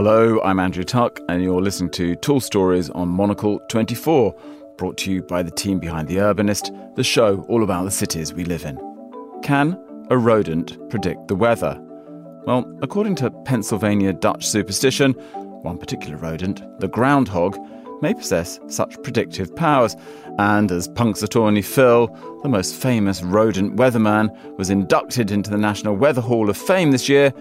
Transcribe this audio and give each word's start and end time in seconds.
Hello, 0.00 0.40
I'm 0.42 0.60
Andrew 0.60 0.84
Tuck, 0.84 1.18
and 1.28 1.42
you're 1.42 1.60
listening 1.60 1.90
to 1.90 2.14
Tall 2.14 2.38
Stories 2.38 2.88
on 2.90 3.08
Monocle 3.08 3.58
24, 3.68 4.32
brought 4.76 4.96
to 4.98 5.10
you 5.10 5.22
by 5.24 5.42
the 5.42 5.50
team 5.50 5.80
behind 5.80 6.06
The 6.06 6.18
Urbanist, 6.18 6.94
the 6.94 7.02
show 7.02 7.44
all 7.48 7.64
about 7.64 7.82
the 7.82 7.90
cities 7.90 8.32
we 8.32 8.44
live 8.44 8.64
in. 8.64 8.78
Can 9.42 9.76
a 10.08 10.16
rodent 10.16 10.78
predict 10.88 11.26
the 11.26 11.34
weather? 11.34 11.76
Well, 12.46 12.72
according 12.80 13.16
to 13.16 13.32
Pennsylvania 13.44 14.12
Dutch 14.12 14.46
superstition, 14.46 15.14
one 15.62 15.78
particular 15.78 16.16
rodent, 16.16 16.62
the 16.78 16.86
groundhog, 16.86 17.58
may 18.00 18.14
possess 18.14 18.60
such 18.68 19.02
predictive 19.02 19.56
powers. 19.56 19.96
And 20.38 20.70
as 20.70 20.86
Punxsutawney 20.86 21.64
Phil, 21.64 22.06
the 22.44 22.48
most 22.48 22.76
famous 22.76 23.20
rodent 23.24 23.74
weatherman, 23.74 24.56
was 24.56 24.70
inducted 24.70 25.32
into 25.32 25.50
the 25.50 25.58
National 25.58 25.96
Weather 25.96 26.20
Hall 26.20 26.48
of 26.48 26.56
Fame 26.56 26.92
this 26.92 27.08
year, 27.08 27.34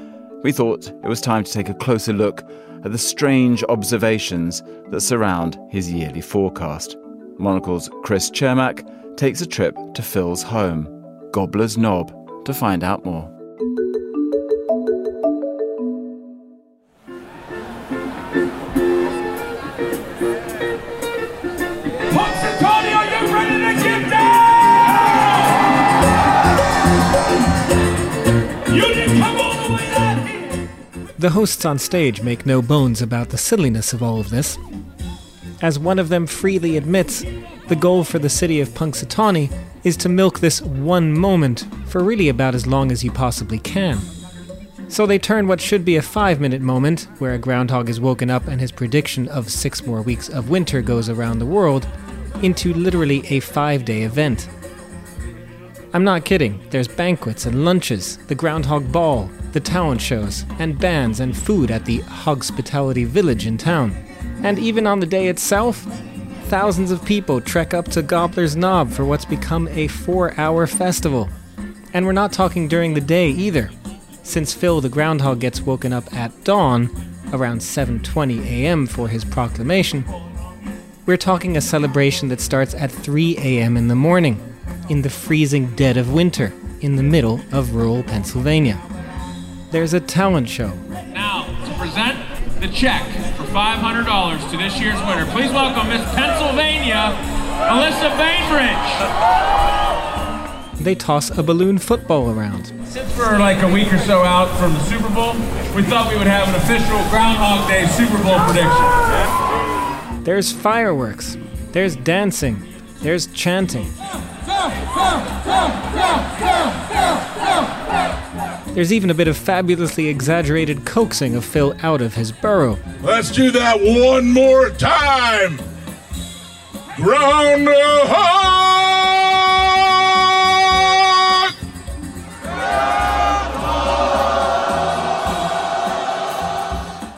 we 0.43 0.51
thought 0.51 0.87
it 0.87 1.07
was 1.07 1.21
time 1.21 1.43
to 1.43 1.51
take 1.51 1.69
a 1.69 1.73
closer 1.73 2.13
look 2.13 2.43
at 2.83 2.91
the 2.91 2.97
strange 2.97 3.63
observations 3.69 4.63
that 4.91 5.01
surround 5.01 5.59
his 5.69 5.91
yearly 5.91 6.21
forecast. 6.21 6.95
Monocle's 7.37 7.89
Chris 8.03 8.29
Cermak 8.31 9.17
takes 9.17 9.41
a 9.41 9.45
trip 9.45 9.75
to 9.93 10.01
Phil's 10.01 10.43
home, 10.43 10.87
Gobbler's 11.31 11.77
Knob, 11.77 12.13
to 12.45 12.53
find 12.53 12.83
out 12.83 13.03
more. 13.03 13.31
The 31.19 31.31
hosts 31.31 31.65
on 31.65 31.79
stage 31.79 32.21
make 32.21 32.45
no 32.45 32.61
bones 32.61 33.01
about 33.01 33.29
the 33.29 33.39
silliness 33.39 33.91
of 33.91 34.03
all 34.03 34.19
of 34.19 34.29
this. 34.29 34.59
As 35.63 35.79
one 35.79 35.97
of 35.97 36.09
them 36.09 36.27
freely 36.27 36.77
admits, 36.77 37.25
the 37.67 37.75
goal 37.75 38.03
for 38.03 38.19
the 38.19 38.29
city 38.29 38.61
of 38.61 38.69
Punxsutawney 38.69 39.51
is 39.83 39.97
to 39.97 40.09
milk 40.09 40.39
this 40.39 40.61
one 40.61 41.17
moment 41.17 41.65
for 41.87 42.03
really 42.03 42.29
about 42.29 42.53
as 42.53 42.67
long 42.67 42.91
as 42.91 43.03
you 43.03 43.11
possibly 43.11 43.57
can. 43.57 43.97
So 44.89 45.07
they 45.07 45.17
turn 45.17 45.47
what 45.47 45.59
should 45.59 45.83
be 45.83 45.95
a 45.95 46.03
five 46.03 46.39
minute 46.39 46.61
moment, 46.61 47.07
where 47.17 47.33
a 47.33 47.39
groundhog 47.39 47.89
is 47.89 47.99
woken 47.99 48.29
up 48.29 48.47
and 48.47 48.61
his 48.61 48.71
prediction 48.71 49.27
of 49.29 49.49
six 49.49 49.87
more 49.87 50.03
weeks 50.03 50.29
of 50.29 50.51
winter 50.51 50.83
goes 50.83 51.09
around 51.09 51.39
the 51.39 51.47
world, 51.47 51.87
into 52.43 52.75
literally 52.75 53.25
a 53.29 53.39
five 53.39 53.85
day 53.85 54.03
event. 54.03 54.47
I'm 55.93 56.03
not 56.03 56.25
kidding, 56.25 56.61
there's 56.69 56.87
banquets 56.87 57.47
and 57.47 57.65
lunches, 57.65 58.17
the 58.27 58.35
Groundhog 58.35 58.91
Ball, 58.91 59.31
the 59.57 59.61
talent 59.61 59.99
shows, 59.99 60.45
and 60.59 60.77
bands 60.77 61.19
and 61.19 61.35
food 61.35 61.71
at 61.71 61.83
the 61.85 61.97
Hospitality 62.01 63.05
Village 63.05 63.47
in 63.47 63.57
town. 63.57 63.91
And 64.43 64.59
even 64.59 64.85
on 64.85 64.99
the 64.99 65.07
day 65.07 65.29
itself, 65.29 65.77
thousands 66.43 66.91
of 66.91 67.03
people 67.03 67.41
trek 67.41 67.73
up 67.73 67.87
to 67.87 68.03
Gobbler's 68.03 68.55
Knob 68.55 68.91
for 68.91 69.03
what's 69.03 69.25
become 69.25 69.67
a 69.69 69.87
four 69.87 70.39
hour 70.39 70.67
festival. 70.67 71.27
And 71.91 72.05
we're 72.05 72.11
not 72.11 72.31
talking 72.31 72.67
during 72.67 72.93
the 72.93 73.01
day 73.01 73.31
either, 73.31 73.71
since 74.21 74.53
Phil 74.53 74.79
the 74.79 74.89
groundhog 74.89 75.39
gets 75.39 75.61
woken 75.61 75.91
up 75.91 76.13
at 76.13 76.43
dawn, 76.43 76.91
around 77.33 77.61
7:20 77.61 78.45
a.m. 78.45 78.85
for 78.85 79.07
his 79.07 79.25
proclamation. 79.25 80.05
We're 81.07 81.17
talking 81.17 81.57
a 81.57 81.61
celebration 81.61 82.29
that 82.29 82.41
starts 82.41 82.75
at 82.75 82.91
3 82.91 83.37
a.m. 83.39 83.75
in 83.75 83.87
the 83.87 83.95
morning, 83.95 84.37
in 84.87 85.01
the 85.01 85.09
freezing 85.09 85.75
dead 85.75 85.97
of 85.97 86.13
winter, 86.13 86.53
in 86.81 86.95
the 86.95 87.09
middle 87.15 87.41
of 87.51 87.73
rural 87.73 88.03
Pennsylvania 88.03 88.79
there's 89.71 89.93
a 89.93 89.99
talent 89.99 90.49
show. 90.49 90.73
Now, 91.13 91.45
to 91.65 91.73
present 91.77 92.17
the 92.61 92.67
check 92.69 93.03
for 93.35 93.43
$500 93.43 94.51
to 94.51 94.57
this 94.57 94.79
year's 94.79 94.99
winner, 95.01 95.25
please 95.31 95.51
welcome 95.51 95.89
Miss 95.89 96.03
Pennsylvania, 96.15 97.13
Alyssa 97.67 98.17
Bainbridge. 98.17 98.87
They 100.81 100.95
toss 100.95 101.29
a 101.37 101.43
balloon 101.43 101.77
football 101.79 102.29
around. 102.31 102.71
Since 102.85 103.17
we're 103.17 103.37
like 103.39 103.61
a 103.63 103.71
week 103.71 103.91
or 103.91 103.97
so 103.97 104.23
out 104.23 104.47
from 104.57 104.73
the 104.73 104.79
Super 104.83 105.09
Bowl, 105.09 105.33
we 105.75 105.83
thought 105.83 106.09
we 106.09 106.17
would 106.17 106.27
have 106.27 106.47
an 106.47 106.55
official 106.55 106.97
Groundhog 107.09 107.67
Day 107.67 107.85
Super 107.87 108.17
Bowl 108.23 108.39
prediction. 108.45 110.23
There's 110.23 110.51
fireworks. 110.51 111.37
There's 111.71 111.95
dancing. 111.97 112.63
There's 113.01 113.27
chanting. 113.27 113.91
There's 118.73 118.93
even 118.93 119.09
a 119.09 119.15
bit 119.15 119.27
of 119.27 119.35
fabulously 119.35 120.07
exaggerated 120.07 120.85
coaxing 120.85 121.35
of 121.35 121.43
Phil 121.43 121.75
out 121.81 122.01
of 122.01 122.13
his 122.13 122.31
burrow. 122.31 122.77
Let's 123.01 123.31
do 123.31 123.49
that 123.51 123.79
one 123.79 124.31
more 124.31 124.69
time! 124.69 125.59
Ground 126.95 127.67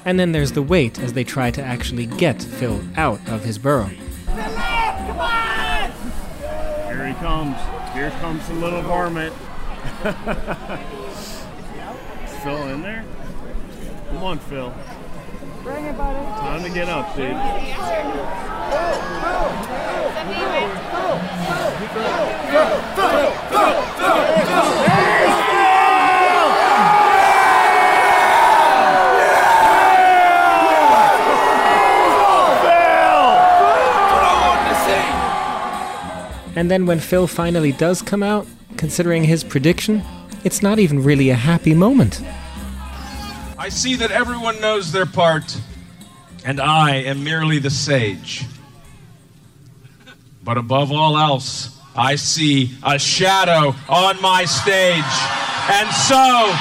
And 0.09 0.19
then 0.19 0.31
there's 0.31 0.53
the 0.53 0.63
wait 0.63 0.97
as 0.97 1.13
they 1.13 1.23
try 1.23 1.51
to 1.51 1.61
actually 1.61 2.07
get 2.07 2.41
Phil 2.41 2.81
out 2.97 3.19
of 3.29 3.45
his 3.45 3.59
burrow. 3.59 3.85
Here 3.85 3.99
he 7.05 7.08
comes. 7.19 7.57
Here 7.93 8.11
comes 8.21 8.47
the 8.47 8.53
little 8.55 8.81
varmint. 8.81 9.33
Phil 12.43 12.67
in 12.69 12.81
there? 12.81 13.03
Come 14.09 14.23
on, 14.23 14.39
Phil. 14.39 14.73
Bring 15.63 15.85
it, 15.85 15.97
buddy. 15.97 16.25
Time 16.39 16.63
to 16.63 16.69
get 16.69 16.87
up, 16.87 17.15
dude. 17.15 17.35
And 36.59 36.69
then 36.69 36.85
when 36.85 36.99
Phil 36.99 37.25
finally 37.25 37.71
does 37.71 38.01
come 38.01 38.21
out, 38.21 38.45
considering 38.75 39.23
his 39.23 39.45
prediction, 39.45 40.03
it's 40.43 40.61
not 40.61 40.77
even 40.77 41.01
really 41.01 41.29
a 41.29 41.35
happy 41.35 41.73
moment. 41.73 42.21
I 43.57 43.69
see 43.69 43.95
that 43.95 44.11
everyone 44.11 44.59
knows 44.59 44.91
their 44.91 45.05
part, 45.05 45.57
and 46.43 46.59
I 46.59 46.95
am 46.95 47.23
merely 47.23 47.59
the 47.59 47.69
sage. 47.69 48.45
But 50.43 50.57
above 50.57 50.91
all 50.91 51.17
else, 51.17 51.79
I 51.95 52.15
see 52.15 52.71
a 52.83 52.99
shadow 52.99 53.73
on 53.87 54.21
my 54.21 54.43
stage. 54.43 55.13
And 55.71 55.89
so, 55.95 56.51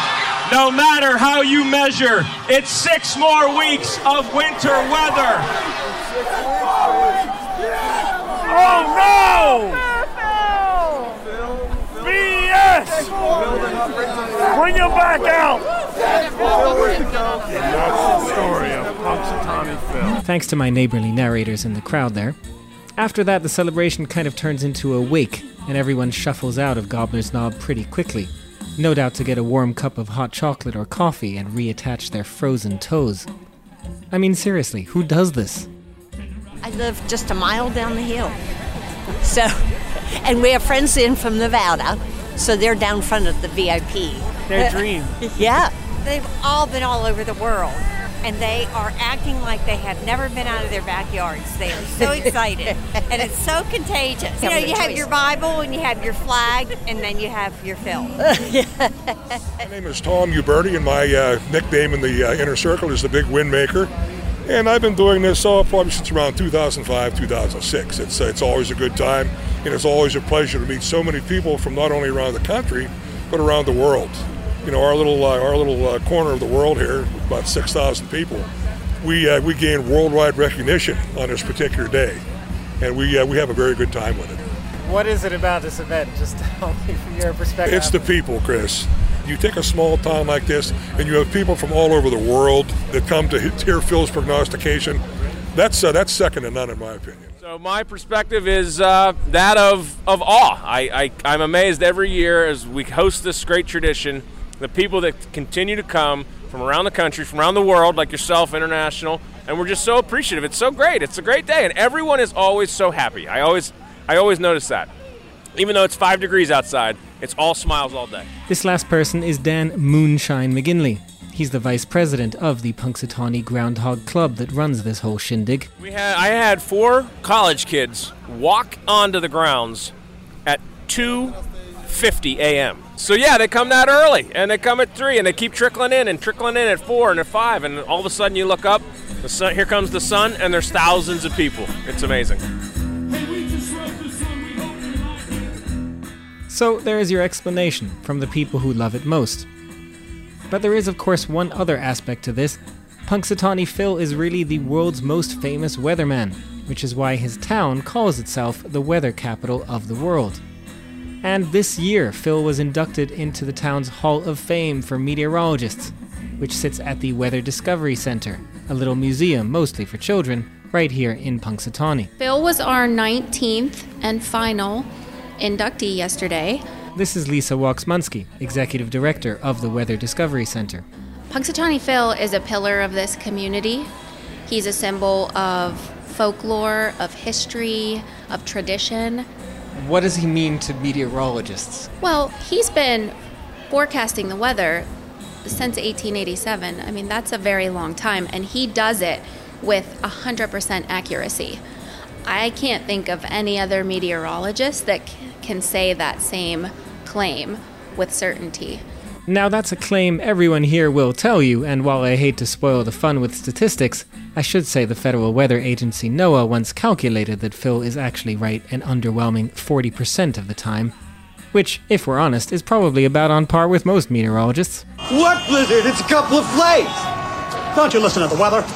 no 0.52 0.70
matter 0.70 1.18
how 1.18 1.40
you 1.40 1.64
measure, 1.64 2.24
it's 2.48 2.70
six 2.70 3.16
more 3.16 3.58
weeks 3.58 3.98
of 4.06 4.32
winter 4.32 4.78
weather. 4.94 5.42
Oh 8.60 8.94
no! 8.96 9.77
Bring 13.88 14.74
him 14.74 14.90
back 14.90 15.20
out! 15.22 15.60
And 16.00 16.36
that's 17.74 17.96
the 17.96 18.32
story 18.32 18.72
of 18.72 18.96
Punxsutawney 18.96 19.78
Phil. 19.92 20.22
Thanks 20.22 20.46
to 20.48 20.56
my 20.56 20.70
neighborly 20.70 21.10
narrators 21.10 21.64
in 21.64 21.74
the 21.74 21.80
crowd 21.80 22.14
there. 22.14 22.34
After 22.96 23.24
that, 23.24 23.42
the 23.42 23.48
celebration 23.48 24.06
kind 24.06 24.26
of 24.28 24.36
turns 24.36 24.64
into 24.64 24.94
a 24.94 25.00
wake, 25.00 25.42
and 25.68 25.76
everyone 25.76 26.10
shuffles 26.10 26.58
out 26.58 26.76
of 26.76 26.88
Gobbler's 26.88 27.32
Knob 27.32 27.58
pretty 27.58 27.84
quickly. 27.84 28.28
No 28.76 28.94
doubt 28.94 29.14
to 29.14 29.24
get 29.24 29.38
a 29.38 29.42
warm 29.42 29.74
cup 29.74 29.98
of 29.98 30.10
hot 30.10 30.32
chocolate 30.32 30.76
or 30.76 30.84
coffee 30.84 31.36
and 31.36 31.48
reattach 31.50 32.10
their 32.10 32.24
frozen 32.24 32.78
toes. 32.78 33.26
I 34.12 34.18
mean, 34.18 34.34
seriously, 34.34 34.82
who 34.82 35.02
does 35.02 35.32
this? 35.32 35.68
I 36.62 36.70
live 36.70 37.00
just 37.08 37.30
a 37.30 37.34
mile 37.34 37.70
down 37.70 37.94
the 37.94 38.02
hill. 38.02 38.30
So, 39.22 39.42
and 40.24 40.42
we 40.42 40.50
have 40.50 40.62
friends 40.62 40.96
in 40.96 41.16
from 41.16 41.38
Nevada, 41.38 41.98
so 42.38 42.56
they're 42.56 42.74
down 42.74 43.02
front 43.02 43.26
of 43.26 43.40
the 43.42 43.48
VIP. 43.48 44.16
Their 44.48 44.70
dream. 44.70 45.04
yeah. 45.36 45.70
They've 46.04 46.26
all 46.42 46.66
been 46.66 46.82
all 46.82 47.04
over 47.04 47.24
the 47.24 47.34
world. 47.34 47.74
And 48.24 48.36
they 48.36 48.66
are 48.74 48.92
acting 48.98 49.40
like 49.42 49.64
they 49.64 49.76
have 49.76 50.04
never 50.04 50.28
been 50.28 50.48
out 50.48 50.64
of 50.64 50.70
their 50.70 50.82
backyards. 50.82 51.56
They 51.56 51.70
are 51.70 51.82
so 51.84 52.10
excited. 52.24 52.76
and 52.94 53.22
it's 53.22 53.38
so 53.38 53.62
contagious. 53.70 54.42
You 54.42 54.50
know, 54.50 54.56
you 54.56 54.74
have 54.74 54.90
your 54.90 55.06
Bible 55.06 55.60
and 55.60 55.72
you 55.72 55.80
have 55.80 56.04
your 56.04 56.14
flag, 56.14 56.76
and 56.88 56.98
then 56.98 57.20
you 57.20 57.28
have 57.28 57.54
your 57.64 57.76
film. 57.76 58.08
my 58.18 59.64
name 59.70 59.86
is 59.86 60.00
Tom 60.00 60.32
Uberti, 60.32 60.74
and 60.74 60.84
my 60.84 61.14
uh, 61.14 61.38
nickname 61.52 61.94
in 61.94 62.00
the 62.00 62.24
uh, 62.24 62.32
inner 62.34 62.56
circle 62.56 62.90
is 62.90 63.02
the 63.02 63.08
Big 63.08 63.24
Windmaker. 63.26 63.88
And 64.48 64.68
I've 64.68 64.80
been 64.80 64.94
doing 64.94 65.22
this 65.22 65.44
uh, 65.44 65.62
probably 65.64 65.92
since 65.92 66.10
around 66.10 66.38
2005, 66.38 67.18
2006. 67.18 67.98
It's, 67.98 68.20
uh, 68.20 68.24
it's 68.24 68.42
always 68.42 68.70
a 68.70 68.74
good 68.74 68.96
time, 68.96 69.28
and 69.64 69.74
it's 69.74 69.84
always 69.84 70.16
a 70.16 70.20
pleasure 70.22 70.58
to 70.58 70.66
meet 70.66 70.82
so 70.82 71.02
many 71.02 71.20
people 71.20 71.58
from 71.58 71.74
not 71.74 71.92
only 71.92 72.08
around 72.08 72.32
the 72.32 72.40
country, 72.40 72.88
but 73.30 73.40
around 73.40 73.66
the 73.66 73.72
world 73.72 74.10
you 74.68 74.72
know, 74.72 74.82
our 74.82 74.94
little 74.94 75.24
uh, 75.24 75.40
our 75.40 75.56
little 75.56 75.88
uh, 75.88 75.98
corner 76.00 76.32
of 76.32 76.40
the 76.40 76.46
world 76.46 76.76
here, 76.76 77.08
about 77.26 77.48
6,000 77.48 78.06
people, 78.08 78.38
we 79.02 79.26
uh, 79.26 79.40
we 79.40 79.54
gain 79.54 79.88
worldwide 79.88 80.36
recognition 80.36 80.98
on 81.16 81.30
this 81.30 81.42
particular 81.42 81.88
day, 81.88 82.20
and 82.82 82.94
we 82.94 83.18
uh, 83.18 83.24
we 83.24 83.38
have 83.38 83.48
a 83.48 83.54
very 83.54 83.74
good 83.74 83.90
time 83.90 84.18
with 84.18 84.30
it. 84.30 84.38
What 84.90 85.06
is 85.06 85.24
it 85.24 85.32
about 85.32 85.62
this 85.62 85.80
event? 85.80 86.10
Just 86.18 86.36
tell 86.58 86.74
me 86.74 86.92
from 86.92 87.16
your 87.16 87.32
perspective. 87.32 87.74
It's 87.78 87.88
the 87.88 88.00
people, 88.00 88.42
Chris. 88.44 88.86
You 89.28 89.36
take 89.36 89.56
a 89.56 89.62
small 89.62 89.98
town 89.98 90.26
like 90.26 90.46
this, 90.46 90.72
and 90.98 91.06
you 91.06 91.14
have 91.16 91.30
people 91.32 91.54
from 91.54 91.70
all 91.72 91.92
over 91.92 92.08
the 92.08 92.18
world 92.18 92.66
that 92.92 93.06
come 93.06 93.28
to 93.28 93.38
hear 93.38 93.82
Phil's 93.82 94.10
prognostication. 94.10 94.98
That's 95.54 95.84
uh, 95.84 95.92
that's 95.92 96.12
second 96.12 96.44
to 96.44 96.50
none, 96.50 96.70
in 96.70 96.78
my 96.78 96.94
opinion. 96.94 97.28
So 97.38 97.58
my 97.58 97.82
perspective 97.82 98.48
is 98.48 98.80
uh, 98.80 99.12
that 99.28 99.56
of, 99.56 99.96
of 100.08 100.22
awe. 100.22 100.60
I, 100.64 100.80
I, 100.92 101.10
I'm 101.24 101.40
amazed 101.40 101.82
every 101.82 102.10
year 102.10 102.46
as 102.46 102.66
we 102.66 102.84
host 102.84 103.24
this 103.24 103.44
great 103.44 103.66
tradition, 103.66 104.22
the 104.58 104.68
people 104.68 105.00
that 105.02 105.32
continue 105.32 105.76
to 105.76 105.82
come 105.82 106.26
from 106.48 106.62
around 106.62 106.84
the 106.84 106.90
country, 106.90 107.24
from 107.24 107.40
around 107.40 107.54
the 107.54 107.62
world, 107.62 107.96
like 107.96 108.12
yourself, 108.12 108.54
international, 108.54 109.20
and 109.46 109.58
we're 109.58 109.68
just 109.68 109.84
so 109.84 109.98
appreciative. 109.98 110.44
It's 110.44 110.56
so 110.56 110.70
great. 110.70 111.02
It's 111.02 111.18
a 111.18 111.22
great 111.22 111.46
day, 111.46 111.64
and 111.64 111.72
everyone 111.76 112.20
is 112.20 112.32
always 112.32 112.70
so 112.70 112.90
happy. 112.90 113.28
I 113.28 113.40
always, 113.40 113.72
I 114.08 114.16
always 114.16 114.38
notice 114.38 114.68
that. 114.68 114.88
Even 115.56 115.74
though 115.74 115.84
it's 115.84 115.96
five 115.96 116.20
degrees 116.20 116.50
outside, 116.50 116.96
it's 117.20 117.34
all 117.38 117.54
smiles 117.54 117.94
all 117.94 118.06
day. 118.06 118.24
This 118.48 118.64
last 118.64 118.88
person 118.88 119.22
is 119.22 119.38
Dan 119.38 119.72
Moonshine 119.76 120.52
McGinley. 120.52 121.00
He's 121.32 121.50
the 121.50 121.60
vice 121.60 121.84
president 121.84 122.34
of 122.34 122.62
the 122.62 122.72
Punxsutawney 122.72 123.44
Groundhog 123.44 124.06
Club 124.06 124.36
that 124.36 124.50
runs 124.50 124.82
this 124.82 125.00
whole 125.00 125.18
shindig. 125.18 125.68
We 125.80 125.92
had 125.92 126.16
I 126.16 126.28
had 126.28 126.60
four 126.60 127.06
college 127.22 127.66
kids 127.66 128.12
walk 128.28 128.76
onto 128.88 129.20
the 129.20 129.28
grounds 129.28 129.92
at 130.46 130.60
2:50 130.88 132.38
a.m. 132.38 132.82
So 132.96 133.14
yeah, 133.14 133.38
they 133.38 133.46
come 133.46 133.68
that 133.68 133.88
early, 133.88 134.28
and 134.34 134.50
they 134.50 134.58
come 134.58 134.80
at 134.80 134.92
three, 134.96 135.18
and 135.18 135.26
they 135.26 135.32
keep 135.32 135.52
trickling 135.52 135.92
in 135.92 136.08
and 136.08 136.20
trickling 136.20 136.56
in 136.56 136.66
at 136.66 136.80
four 136.80 137.12
and 137.12 137.20
at 137.20 137.26
five, 137.26 137.62
and 137.62 137.78
all 137.80 138.00
of 138.00 138.06
a 138.06 138.10
sudden 138.10 138.34
you 138.36 138.44
look 138.44 138.64
up, 138.64 138.82
the 139.22 139.28
sun, 139.28 139.54
here 139.54 139.64
comes 139.64 139.92
the 139.92 140.00
sun, 140.00 140.32
and 140.40 140.52
there's 140.52 140.72
thousands 140.72 141.24
of 141.24 141.32
people. 141.34 141.66
It's 141.86 142.02
amazing. 142.02 142.40
So 146.58 146.80
there 146.80 146.98
is 146.98 147.08
your 147.08 147.22
explanation 147.22 147.88
from 148.02 148.18
the 148.18 148.26
people 148.26 148.58
who 148.58 148.72
love 148.72 148.96
it 148.96 149.06
most. 149.06 149.46
But 150.50 150.60
there 150.60 150.74
is, 150.74 150.88
of 150.88 150.98
course, 150.98 151.28
one 151.28 151.52
other 151.52 151.76
aspect 151.76 152.24
to 152.24 152.32
this. 152.32 152.58
Punxsutawney 153.06 153.64
Phil 153.64 153.96
is 153.96 154.16
really 154.16 154.42
the 154.42 154.58
world's 154.58 155.00
most 155.00 155.40
famous 155.40 155.76
weatherman, 155.76 156.34
which 156.66 156.82
is 156.82 156.96
why 156.96 157.14
his 157.14 157.36
town 157.36 157.82
calls 157.82 158.18
itself 158.18 158.60
the 158.64 158.80
weather 158.80 159.12
capital 159.12 159.64
of 159.68 159.86
the 159.86 159.94
world. 159.94 160.40
And 161.22 161.44
this 161.52 161.78
year, 161.78 162.10
Phil 162.10 162.42
was 162.42 162.58
inducted 162.58 163.12
into 163.12 163.44
the 163.44 163.52
town's 163.52 163.88
Hall 163.88 164.24
of 164.24 164.36
Fame 164.36 164.82
for 164.82 164.98
Meteorologists, 164.98 165.92
which 166.38 166.52
sits 166.52 166.80
at 166.80 166.98
the 166.98 167.12
Weather 167.12 167.40
Discovery 167.40 167.94
Center, 167.94 168.40
a 168.68 168.74
little 168.74 168.96
museum 168.96 169.48
mostly 169.48 169.84
for 169.84 169.96
children, 169.96 170.50
right 170.72 170.90
here 170.90 171.12
in 171.12 171.38
Punxsutawney. 171.38 172.08
Phil 172.18 172.42
was 172.42 172.58
our 172.58 172.88
19th 172.88 173.84
and 174.02 174.24
final 174.24 174.84
inductee 175.38 175.96
yesterday. 175.96 176.60
This 176.96 177.16
is 177.16 177.28
Lisa 177.28 177.54
Waksmansky, 177.54 178.26
Executive 178.40 178.90
Director 178.90 179.38
of 179.42 179.60
the 179.60 179.70
Weather 179.70 179.96
Discovery 179.96 180.44
Center. 180.44 180.84
Punxsutawney 181.30 181.80
Phil 181.80 182.10
is 182.12 182.32
a 182.32 182.40
pillar 182.40 182.80
of 182.80 182.92
this 182.92 183.14
community. 183.16 183.86
He's 184.46 184.66
a 184.66 184.72
symbol 184.72 185.30
of 185.36 185.78
folklore, 186.06 186.94
of 186.98 187.14
history, 187.14 188.02
of 188.30 188.44
tradition. 188.44 189.20
What 189.86 190.00
does 190.00 190.16
he 190.16 190.26
mean 190.26 190.58
to 190.60 190.74
meteorologists? 190.74 191.88
Well, 192.00 192.28
he's 192.28 192.70
been 192.70 193.12
forecasting 193.70 194.28
the 194.28 194.36
weather 194.36 194.84
since 195.44 195.76
1887. 195.76 196.80
I 196.80 196.90
mean, 196.90 197.06
that's 197.06 197.30
a 197.30 197.38
very 197.38 197.68
long 197.68 197.94
time, 197.94 198.26
and 198.32 198.44
he 198.44 198.66
does 198.66 199.00
it 199.00 199.20
with 199.62 200.00
100% 200.02 200.86
accuracy. 200.88 201.60
I 202.24 202.50
can't 202.50 202.84
think 202.84 203.08
of 203.08 203.24
any 203.26 203.58
other 203.58 203.84
meteorologist 203.84 204.86
that 204.86 205.14
can 205.48 205.62
say 205.62 205.94
that 205.94 206.20
same 206.20 206.68
claim 207.06 207.56
with 207.96 208.12
certainty. 208.12 208.78
Now, 209.26 209.48
that's 209.48 209.72
a 209.72 209.76
claim 209.76 210.20
everyone 210.20 210.62
here 210.62 210.90
will 210.90 211.14
tell 211.14 211.42
you, 211.42 211.64
and 211.64 211.86
while 211.86 212.02
I 212.02 212.16
hate 212.16 212.36
to 212.36 212.46
spoil 212.46 212.84
the 212.84 212.92
fun 212.92 213.22
with 213.22 213.34
statistics, 213.34 214.04
I 214.36 214.42
should 214.42 214.66
say 214.66 214.84
the 214.84 214.94
Federal 214.94 215.32
Weather 215.32 215.58
Agency 215.58 216.10
NOAA 216.10 216.46
once 216.46 216.74
calculated 216.74 217.40
that 217.40 217.54
Phil 217.54 217.80
is 217.80 217.96
actually 217.96 218.36
right 218.36 218.62
an 218.70 218.82
underwhelming 218.82 219.50
40% 219.52 220.36
of 220.36 220.48
the 220.48 220.54
time. 220.54 220.92
Which, 221.52 221.80
if 221.88 222.06
we're 222.06 222.18
honest, 222.18 222.52
is 222.52 222.60
probably 222.60 223.06
about 223.06 223.30
on 223.30 223.46
par 223.46 223.68
with 223.68 223.86
most 223.86 224.10
meteorologists. 224.10 224.84
What 225.08 225.46
blizzard? 225.48 225.86
It's 225.86 226.00
a 226.00 226.04
couple 226.04 226.36
of 226.36 226.46
flakes! 226.50 226.92
Don't 227.74 227.94
you 227.94 228.00
listen 228.00 228.22
to 228.22 228.28
the 228.28 228.38
weather? 228.38 228.66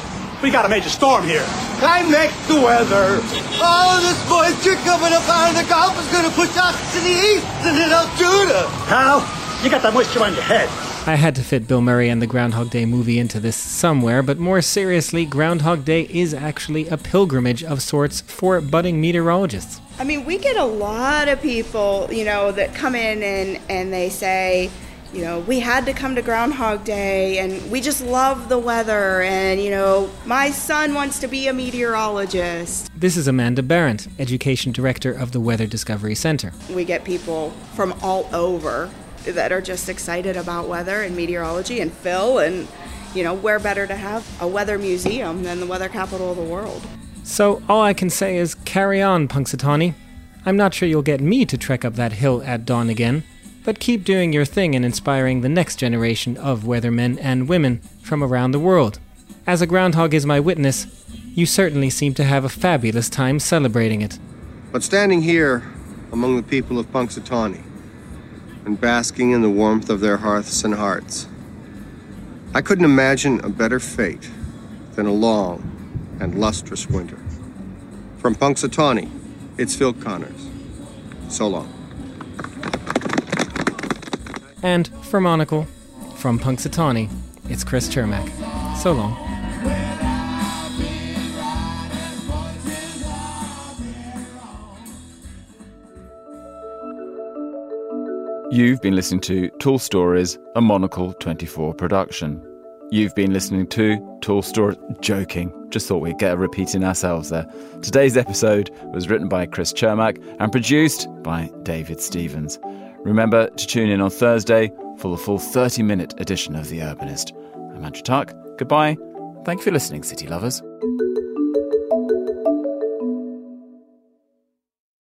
We 0.42 0.50
got 0.50 0.66
a 0.66 0.68
major 0.68 0.88
storm 0.88 1.22
here. 1.22 1.44
I 1.46 2.02
make 2.10 2.32
the 2.48 2.56
weather. 2.56 3.20
Oh, 3.62 4.00
this 4.02 4.18
moisture 4.28 4.74
coming 4.82 5.12
up 5.12 5.22
out 5.28 5.50
of 5.50 5.56
the 5.56 5.68
Gulf 5.68 5.96
is 6.00 6.10
going 6.10 6.28
to 6.28 6.34
push 6.34 6.50
us 6.56 6.74
to 6.94 7.00
the 7.00 7.10
east 7.10 7.46
and 7.62 7.76
then 7.76 7.92
Altoona. 7.92 8.66
Hal, 8.90 9.20
you 9.62 9.70
got 9.70 9.82
that 9.82 9.94
moisture 9.94 10.20
on 10.24 10.32
your 10.34 10.42
head. 10.42 10.68
I 11.06 11.14
had 11.14 11.36
to 11.36 11.44
fit 11.44 11.68
Bill 11.68 11.80
Murray 11.80 12.08
and 12.08 12.20
the 12.20 12.26
Groundhog 12.26 12.70
Day 12.70 12.86
movie 12.86 13.20
into 13.20 13.38
this 13.38 13.54
somewhere, 13.54 14.20
but 14.20 14.38
more 14.38 14.60
seriously, 14.62 15.24
Groundhog 15.24 15.84
Day 15.84 16.08
is 16.10 16.34
actually 16.34 16.88
a 16.88 16.96
pilgrimage 16.96 17.62
of 17.62 17.80
sorts 17.80 18.20
for 18.22 18.60
budding 18.60 19.00
meteorologists. 19.00 19.80
I 20.00 20.04
mean, 20.04 20.24
we 20.24 20.38
get 20.38 20.56
a 20.56 20.64
lot 20.64 21.28
of 21.28 21.40
people, 21.40 22.08
you 22.10 22.24
know, 22.24 22.50
that 22.50 22.74
come 22.74 22.96
in 22.96 23.22
and, 23.22 23.60
and 23.68 23.92
they 23.92 24.08
say, 24.08 24.70
you 25.12 25.20
know, 25.22 25.40
we 25.40 25.60
had 25.60 25.84
to 25.86 25.92
come 25.92 26.14
to 26.14 26.22
Groundhog 26.22 26.84
Day 26.84 27.38
and 27.38 27.70
we 27.70 27.80
just 27.80 28.02
love 28.02 28.48
the 28.48 28.58
weather 28.58 29.20
and, 29.22 29.60
you 29.60 29.70
know, 29.70 30.10
my 30.24 30.50
son 30.50 30.94
wants 30.94 31.18
to 31.20 31.28
be 31.28 31.48
a 31.48 31.52
meteorologist. 31.52 32.90
This 32.96 33.18
is 33.18 33.28
Amanda 33.28 33.62
Barrett, 33.62 34.08
Education 34.18 34.72
Director 34.72 35.12
of 35.12 35.32
the 35.32 35.40
Weather 35.40 35.66
Discovery 35.66 36.14
Center. 36.14 36.52
We 36.70 36.84
get 36.86 37.04
people 37.04 37.50
from 37.74 37.92
all 38.00 38.26
over 38.34 38.90
that 39.24 39.52
are 39.52 39.60
just 39.60 39.88
excited 39.90 40.36
about 40.36 40.66
weather 40.66 41.02
and 41.02 41.14
meteorology 41.14 41.80
and 41.80 41.92
Phil 41.92 42.38
and, 42.38 42.66
you 43.14 43.22
know, 43.22 43.34
where 43.34 43.58
better 43.58 43.86
to 43.86 43.94
have 43.94 44.26
a 44.40 44.48
weather 44.48 44.78
museum 44.78 45.42
than 45.42 45.60
the 45.60 45.66
weather 45.66 45.90
capital 45.90 46.30
of 46.30 46.38
the 46.38 46.42
world. 46.42 46.82
So 47.22 47.62
all 47.68 47.82
I 47.82 47.92
can 47.92 48.08
say 48.08 48.38
is 48.38 48.54
carry 48.54 49.02
on, 49.02 49.28
Punxsutawney. 49.28 49.94
I'm 50.44 50.56
not 50.56 50.74
sure 50.74 50.88
you'll 50.88 51.02
get 51.02 51.20
me 51.20 51.44
to 51.44 51.56
trek 51.56 51.84
up 51.84 51.94
that 51.94 52.14
hill 52.14 52.42
at 52.42 52.64
dawn 52.64 52.90
again, 52.90 53.22
but 53.64 53.78
keep 53.78 54.04
doing 54.04 54.32
your 54.32 54.44
thing 54.44 54.74
and 54.74 54.84
inspiring 54.84 55.40
the 55.40 55.48
next 55.48 55.76
generation 55.76 56.36
of 56.36 56.64
weathermen 56.64 57.18
and 57.20 57.48
women 57.48 57.78
from 58.00 58.22
around 58.22 58.50
the 58.50 58.58
world. 58.58 58.98
As 59.46 59.62
a 59.62 59.66
groundhog 59.66 60.14
is 60.14 60.26
my 60.26 60.40
witness, 60.40 60.86
you 61.34 61.46
certainly 61.46 61.90
seem 61.90 62.14
to 62.14 62.24
have 62.24 62.44
a 62.44 62.48
fabulous 62.48 63.08
time 63.08 63.38
celebrating 63.38 64.02
it. 64.02 64.18
But 64.70 64.82
standing 64.82 65.22
here 65.22 65.62
among 66.12 66.36
the 66.36 66.42
people 66.42 66.78
of 66.78 66.86
Punxsutawney 66.92 67.62
and 68.64 68.80
basking 68.80 69.30
in 69.30 69.42
the 69.42 69.50
warmth 69.50 69.90
of 69.90 70.00
their 70.00 70.18
hearths 70.18 70.64
and 70.64 70.74
hearts, 70.74 71.26
I 72.54 72.60
couldn't 72.60 72.84
imagine 72.84 73.40
a 73.44 73.48
better 73.48 73.80
fate 73.80 74.30
than 74.94 75.06
a 75.06 75.12
long 75.12 76.16
and 76.20 76.38
lustrous 76.38 76.88
winter. 76.88 77.18
From 78.18 78.34
Punxsutawney, 78.34 79.10
it's 79.58 79.74
Phil 79.74 79.92
Connors. 79.94 80.48
So 81.28 81.48
long. 81.48 81.81
And 84.62 84.88
for 85.02 85.20
Monocle, 85.20 85.66
from 86.16 86.38
Punxsutawney, 86.38 87.10
it's 87.48 87.64
Chris 87.64 87.88
Cermak. 87.88 88.28
So 88.76 88.92
long. 88.92 89.16
You've 98.52 98.82
been 98.82 98.94
listening 98.94 99.22
to 99.22 99.48
Tall 99.60 99.78
Stories, 99.78 100.38
a 100.54 100.60
Monocle 100.60 101.14
24 101.14 101.72
production. 101.74 102.46
You've 102.90 103.14
been 103.14 103.32
listening 103.32 103.66
to 103.68 104.18
Tall 104.20 104.42
Stories. 104.42 104.76
Joking. 105.00 105.50
Just 105.70 105.88
thought 105.88 106.02
we'd 106.02 106.18
get 106.18 106.34
a 106.34 106.36
repeat 106.36 106.74
in 106.74 106.84
ourselves 106.84 107.30
there. 107.30 107.46
Today's 107.80 108.18
episode 108.18 108.70
was 108.92 109.08
written 109.08 109.26
by 109.26 109.46
Chris 109.46 109.72
Cermak 109.72 110.22
and 110.38 110.52
produced 110.52 111.08
by 111.22 111.50
David 111.62 112.00
Stevens. 112.02 112.58
Remember 113.04 113.48
to 113.48 113.66
tune 113.66 113.90
in 113.90 114.00
on 114.00 114.10
Thursday 114.10 114.72
for 114.98 115.10
the 115.10 115.16
full 115.16 115.38
30 115.38 115.82
minute 115.82 116.14
edition 116.18 116.54
of 116.54 116.68
The 116.68 116.78
Urbanist. 116.78 117.32
I'm 117.74 117.84
Andrew 117.84 118.02
Tuck. 118.02 118.32
Goodbye. 118.58 118.96
Thank 119.44 119.60
you 119.60 119.64
for 119.64 119.70
listening, 119.72 120.04
City 120.04 120.28
Lovers. 120.28 120.62